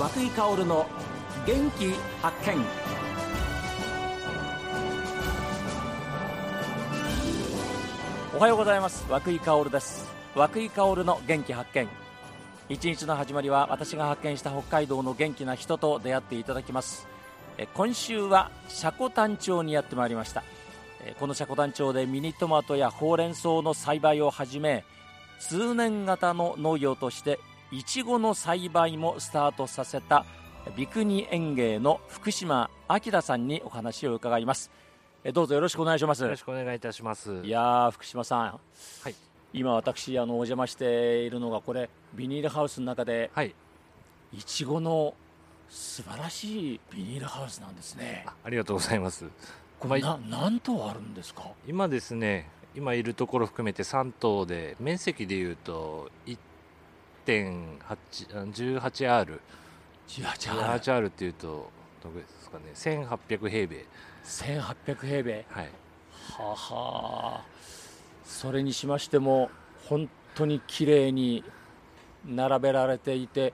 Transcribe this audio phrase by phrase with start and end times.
[0.00, 0.86] 和久井薫の
[1.46, 1.90] 元気
[2.22, 2.56] 発見。
[8.34, 9.04] おはようございます。
[9.10, 10.08] 和久井薫です。
[10.34, 11.86] 和久井薫の元気発見。
[12.70, 17.06] 一日の始まりは私が発見した北海道の元気な人と出会っていただきます。
[17.58, 20.42] え今週は積丹町にやってまいりました。
[21.04, 24.82] えこの積丹町でミニトマトやほうれん草の栽培をはじめ
[25.40, 27.38] 通年型の農業として
[27.72, 30.24] いちごの栽培もスタートさせた
[30.76, 34.72] 三国園芸の福島明さんにお話を伺います。
[35.22, 36.22] えどうぞよろしくお願いします。
[36.24, 37.42] よろしくお願いいたします。
[37.44, 38.58] いやー福島さん、は
[39.08, 39.14] い。
[39.52, 43.54] 今私あのお邪魔しているのがこれビニールハウスの中ではい、
[44.32, 45.14] いちごの
[45.68, 48.24] 素晴らしいビニールハウスなんですね。
[48.26, 49.26] あありがとうございます。
[49.78, 51.44] これな何棟あるんですか？
[51.68, 56.10] 今ですね、今いるところ含めて3棟で面積でいうと
[57.26, 59.40] 1.8 18R
[60.08, 61.70] 18 18R っていうと
[62.02, 62.64] どれですかね。
[62.74, 63.84] 1800平米。
[64.24, 65.46] 1800平米。
[65.50, 65.64] はい。
[65.64, 67.36] はあは。
[67.36, 67.44] あ
[68.24, 69.50] それにしましても
[69.86, 71.44] 本当に綺麗に
[72.24, 73.52] 並べられていて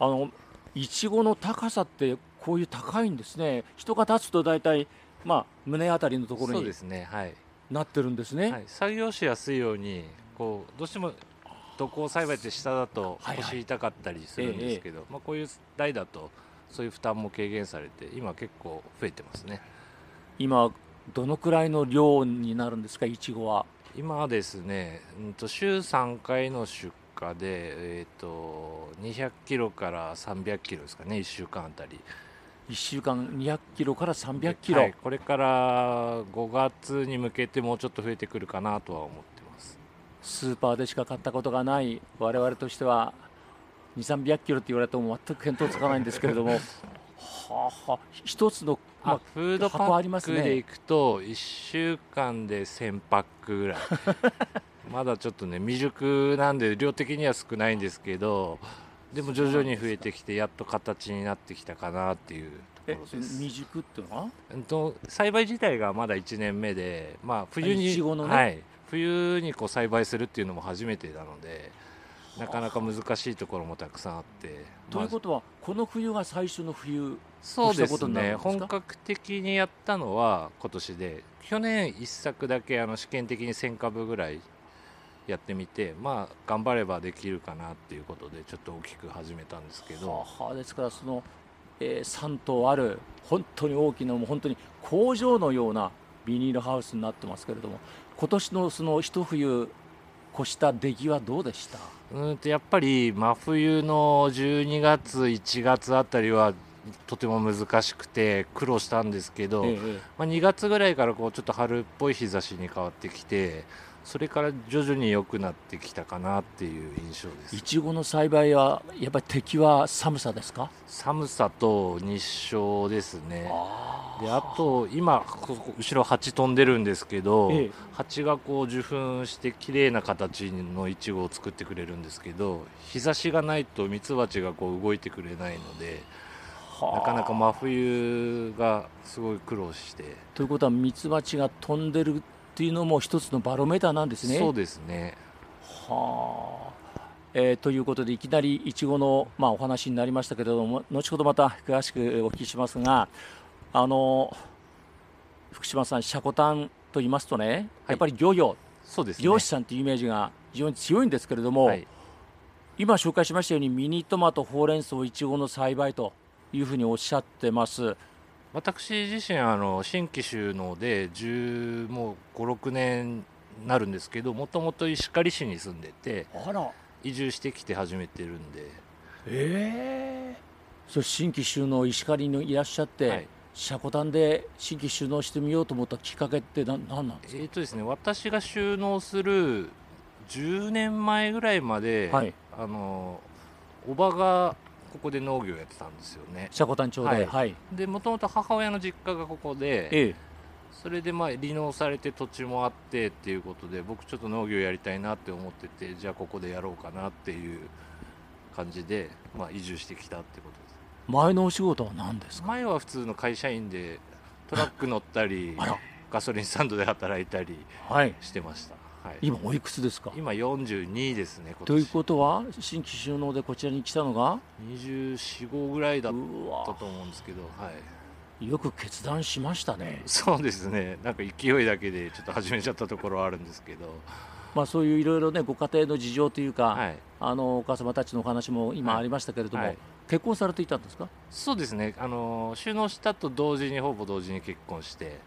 [0.00, 0.30] あの
[0.74, 3.64] いちごの高さってこういう高いんですね。
[3.76, 4.88] 人が立つと大体
[5.24, 7.06] まあ胸あたりのところにそうですね。
[7.10, 7.34] はい、
[7.70, 10.04] なってるんですね、はい、作業しやすいように
[10.36, 11.12] こうどうしても
[11.76, 13.44] 土耕栽培って下だとはいはい。
[13.44, 16.30] 腰痛かったりするんですけど、まあ、こういう台だと
[16.70, 19.60] そういう負担も軽減されて今結構増えてますね。
[20.38, 20.72] 今
[21.12, 23.66] どのくらいの量になるんですかいちごは？
[23.96, 32.00] 今はですね、うん、と週3回の出荷で、えー、と200キロから300キロですかね1週間あたり。
[32.70, 39.33] 1週間200キロから300キロ、はい、これから5月に向けてもうちょっと増えてくるかなとは思って
[40.24, 43.12] スーパーでしか買ったことがない我々としては
[43.98, 46.52] 2 3 0 0キロって言われても全く見当つかないんですけれども。
[46.52, 46.58] は
[47.86, 47.98] あはあ。
[48.24, 50.38] 一つの、まあフードパ箱ありますね。
[50.38, 53.78] ックでいくと1週間で1000パックぐらい。
[54.90, 58.58] まだちょっとね未熟なんで量的には少ないんですけど
[59.12, 63.38] でも徐々に増えてきてやっと形になってきたかなっていうとえころです。
[63.38, 64.30] 未熟っていうのは？
[64.52, 68.02] うんと栽培自体がまだ1年目で、まあ、冬にね。
[68.28, 68.62] はい、
[68.94, 71.72] 冬にこう栽培するっていうのも初めてなので
[72.38, 74.52] なかなか難しいところもたくさんあって、ま
[74.88, 74.92] あ。
[74.92, 78.34] ということはこの冬が最初の冬そうですね。
[78.36, 84.40] 本格的にやったのは今年で去年一作だけあの試験的に1000株ぐらい
[85.26, 90.08] やってみてまあ頑張ればできるかなっていうことでちょっと大きく始めたんですけど。
[90.10, 91.22] はあはあですからその、
[91.80, 95.90] えー3棟ある本当に大きなもう本当に工場のような
[96.24, 97.78] ビニールハウスになってますけれども
[98.16, 99.68] 今年のその一冬
[100.34, 101.78] 越した出来はどうでした？
[102.12, 106.54] うーんとやっぱり真冬の12月1月あたりは
[107.06, 113.64] とても難しくて苦労したんですけど、ええまあ、2月ぐらいからこうちょっと春っぽい日差しに変わってきて
[114.04, 117.56] それから徐々に良くなってきたかなっていう印象です。
[117.56, 120.70] いちごの栽培はやっぱり敵は寒さですか？
[120.86, 123.48] 寒さと日照ですね。
[123.50, 125.24] あであと今
[125.76, 127.70] 後ろ蜂飛んでるんですけど、ええ。
[127.92, 136.02] 蜂がこう受粉して綺麗な形のいちごを作ってくれるんですけど日差しがないとミツバチがこう動いてくれないので
[136.80, 140.04] なかなか真冬がすごい苦労して、
[140.34, 142.22] ということはミツバチが飛んでる
[142.54, 144.38] っていうのも一つのバロメーターなんですね。
[144.38, 145.16] そうですね。
[145.88, 147.00] はあ。
[147.34, 153.08] えーということでいきなりいちごの、まあ、お話になりましたけれども後ほどまた詳しくお聞きしますが
[153.72, 154.36] あの
[155.50, 159.24] 福島さん積丹と言いますとね、やっぱり漁業そうですね。
[159.24, 161.86] 漁師さんというイメージが非常に強いんですけれども、はい。
[162.78, 166.12] 今紹介しましたようにミニトマトほうれん草いちごの栽培と
[166.52, 167.96] いうふうにおっしゃってます。
[168.54, 173.24] 私自身あの新規収納で10もう56年に
[173.66, 176.26] なるんですけどもともと石狩市に住んでて
[177.02, 178.62] 移住してきて始めてるんで、
[179.26, 180.36] ええ
[180.88, 183.28] それ新規収納石狩にいらっしゃって、はい。
[183.54, 189.68] 積丹で新規収納してみようと思ったきっかけって何なんなんですえーとですね、私が収納する
[190.28, 193.20] 10年前ぐらいまで、か、はい、あの
[193.88, 194.56] おばが
[194.94, 196.48] ここで農業やってたんですよね。
[196.52, 197.50] 積丹町で、ははい。
[197.50, 197.54] い。
[197.72, 200.14] でもともと母親の実家がここでええ。
[200.70, 207.68] それでまあ離農されて土地もあってっていうことで僕ちょっと農業やりたいなって思っててじゃあここでやろうかなっていう
[208.54, 210.74] 感じで、まあ、移住してきたってことです。
[211.08, 212.48] 前のお仕事は何ですか？
[212.48, 214.00] 前は普通の会社員で
[214.48, 215.56] トラック乗ったり
[216.10, 217.58] ガソリンスタンドで働いたり
[217.88, 218.14] はい。
[218.20, 218.74] してました。
[218.74, 218.83] はい、
[219.20, 220.12] 今おいくつですか？
[220.16, 226.18] 今42ですねということは新規収納でこちらに来たのが？245ぐらいだった
[226.74, 227.70] と思うんですけどは
[228.40, 228.46] い。
[228.48, 230.02] よく決断しましたね。
[230.06, 230.98] そうですね。
[231.04, 233.94] なんか勢いだけでちょっと始めちゃったところはあるんですけど。
[234.54, 239.78] まあそういういろいろねご家庭の事情というか、はい、あのお母様たちのお話も今ありましたけれども、はい。
[240.08, 241.08] 結婚されていたんですか？
[241.30, 241.94] そうですね。
[241.98, 245.18] あの収納したと同時にほぼ同時に結婚して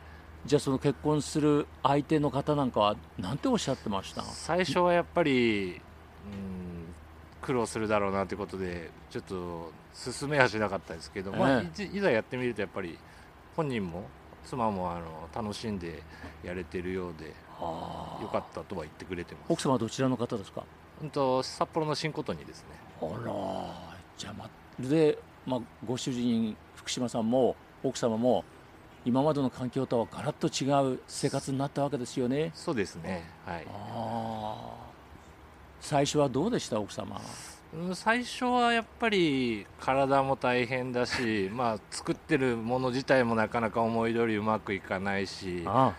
[0.48, 4.24] じゃあその結婚する相手の方なんかは何ておっしゃってました？
[4.24, 5.80] 最初はやっぱり、うん、
[7.42, 12.98] 苦労するだろうなということでちょっと進めはしなかったですけど、まあ、えいいざやってみるとやっぱり
[13.56, 14.08] 本人も
[14.46, 16.02] 妻もあの楽しんで
[16.44, 17.26] やれてるようで
[18.22, 19.46] よかったとは言ってくれてます。
[19.50, 20.64] 奥様はどちらの方ですか？
[21.02, 22.68] うんと札幌の新琴にですね。
[23.02, 23.34] あら
[24.18, 24.50] じゃあま
[24.80, 28.46] で、まあ、ご主人福島さんも奥様も
[29.08, 32.52] 今までの環境とはガラッと違う生活になったわけですよね。
[32.54, 33.24] そうですね。
[33.46, 33.66] はい。
[33.66, 34.88] ああ
[35.80, 37.22] 最初はどうでした奥様
[37.74, 45.94] うん最初はやっぱり体も大変だし、 まあ、作ってるもの自体もなかなか思い通りうまくいかないしあ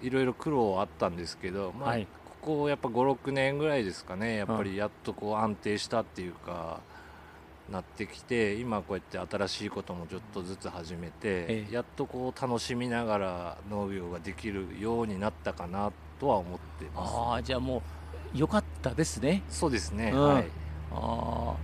[0.00, 2.08] いろいろ苦労はあったんですけど、まあはい。
[2.40, 6.80] ここやっぱ56年ぐらいですかねやっぱりやっとこう安定したっていうか、
[7.70, 11.74] なってきて今こうやって新しいこともちょっとずつ始めて、ええ。
[11.74, 17.14] やっとこう楽しみながら農業ができるようになったかなとは思ってます。
[17.14, 17.82] ああじゃあも
[18.34, 19.42] う良かったですね。
[19.48, 20.34] そうですね、うん。
[20.34, 20.48] はい。
[20.92, 21.54] あ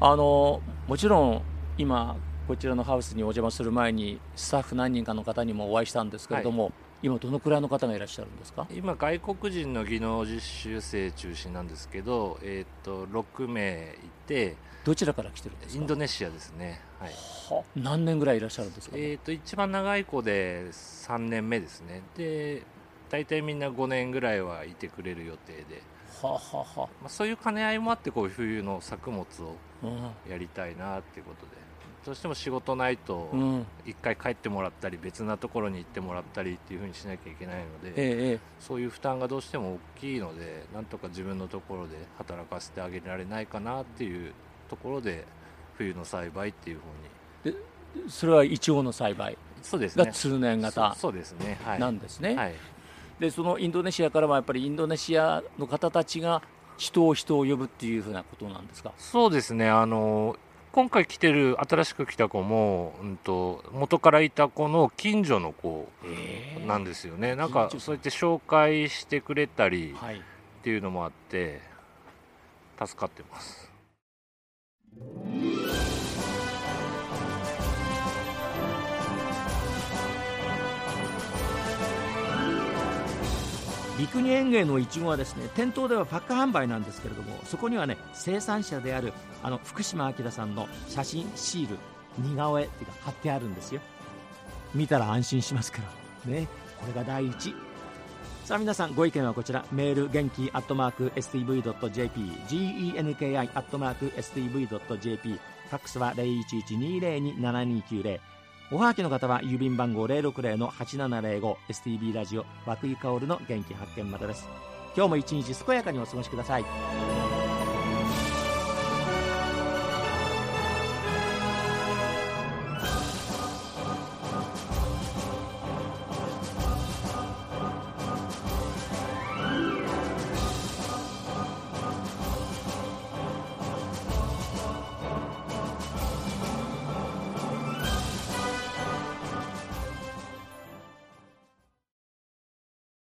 [0.00, 1.42] ああのもちろん
[1.76, 2.16] 今
[2.48, 8.66] こちらのハウスにお邪魔する前にスタッフ何人かの方にもお会いしたんですけれども、今どのくらいの方がいらっしゃるんですか？
[8.72, 17.10] 今外国人の技能実習生中心なんですけど、えー、と6名いてどちらから来てるんですイかンドネシアですね、はい。
[17.10, 22.02] は何年ぐらいいらっしゃるんですか、えー、と一番長い子で3年目ですね。
[22.16, 22.62] で
[23.10, 25.82] 大体みんな5年ぐらいはいてくれる予定で、
[26.22, 26.78] はあはあはあ。
[26.80, 30.30] まあ、そういう兼ね合いもあってこういう冬の作物をうん。
[30.30, 31.52] やりたいなっていうことで
[32.04, 33.66] どうしても仕事ないとうん。
[33.84, 44.32] 一回帰ってもらったり別なところに行ってもらったりっていうふうにしなきゃいけないので、そういう負担がどうしても大きいのでなんとか自分のところで働かせてあげられないかなっていう
[44.68, 45.26] ところで
[45.76, 46.78] 冬の栽培っていう
[47.44, 47.56] ふうに
[48.08, 49.36] それはイチゴの栽培。
[49.62, 50.04] そうですね。
[50.06, 50.94] が通年型。
[50.94, 51.58] そそうですね。
[51.64, 51.78] はい。
[51.80, 52.54] なんですね、はい。
[53.18, 56.40] でそのインドネシアからはやっぱりインドネシアの方たちが
[56.78, 58.92] 人を人を呼ぶっていうふうなことなんですか？
[58.96, 59.68] そうですね。
[59.68, 60.36] あの
[60.72, 67.70] 今回来てる新しく来た子も、うん、と元からいた子の近所の子えなんですよね、なんか。
[67.76, 70.16] そうやって紹介してくれたりはい。
[70.16, 70.20] っ
[70.62, 71.60] ていうのもあって
[72.78, 73.70] 助かってます
[84.00, 89.12] 陸二園芸のいちごはですね店頭ではパック販売なんですけれどもそこにはね生産者である
[89.42, 91.76] あの福島明さんの写真シール
[92.18, 93.82] 似顔絵っていうか貼ってあるんですよ。
[94.74, 95.82] 見たら安心しますか
[96.26, 96.48] らね
[96.78, 97.54] これが第一。
[98.46, 108.18] さあ皆さんご意見はこちらメール元気アットマーク STV.jp genki アットマーク STV.jp ファックスは0112027290
[108.72, 114.48] おはがきの方は郵便番号 060-8705STB ラジオ和久井薫の元気発見までです。
[114.94, 116.64] 今日も一日健やかにお過ごしください。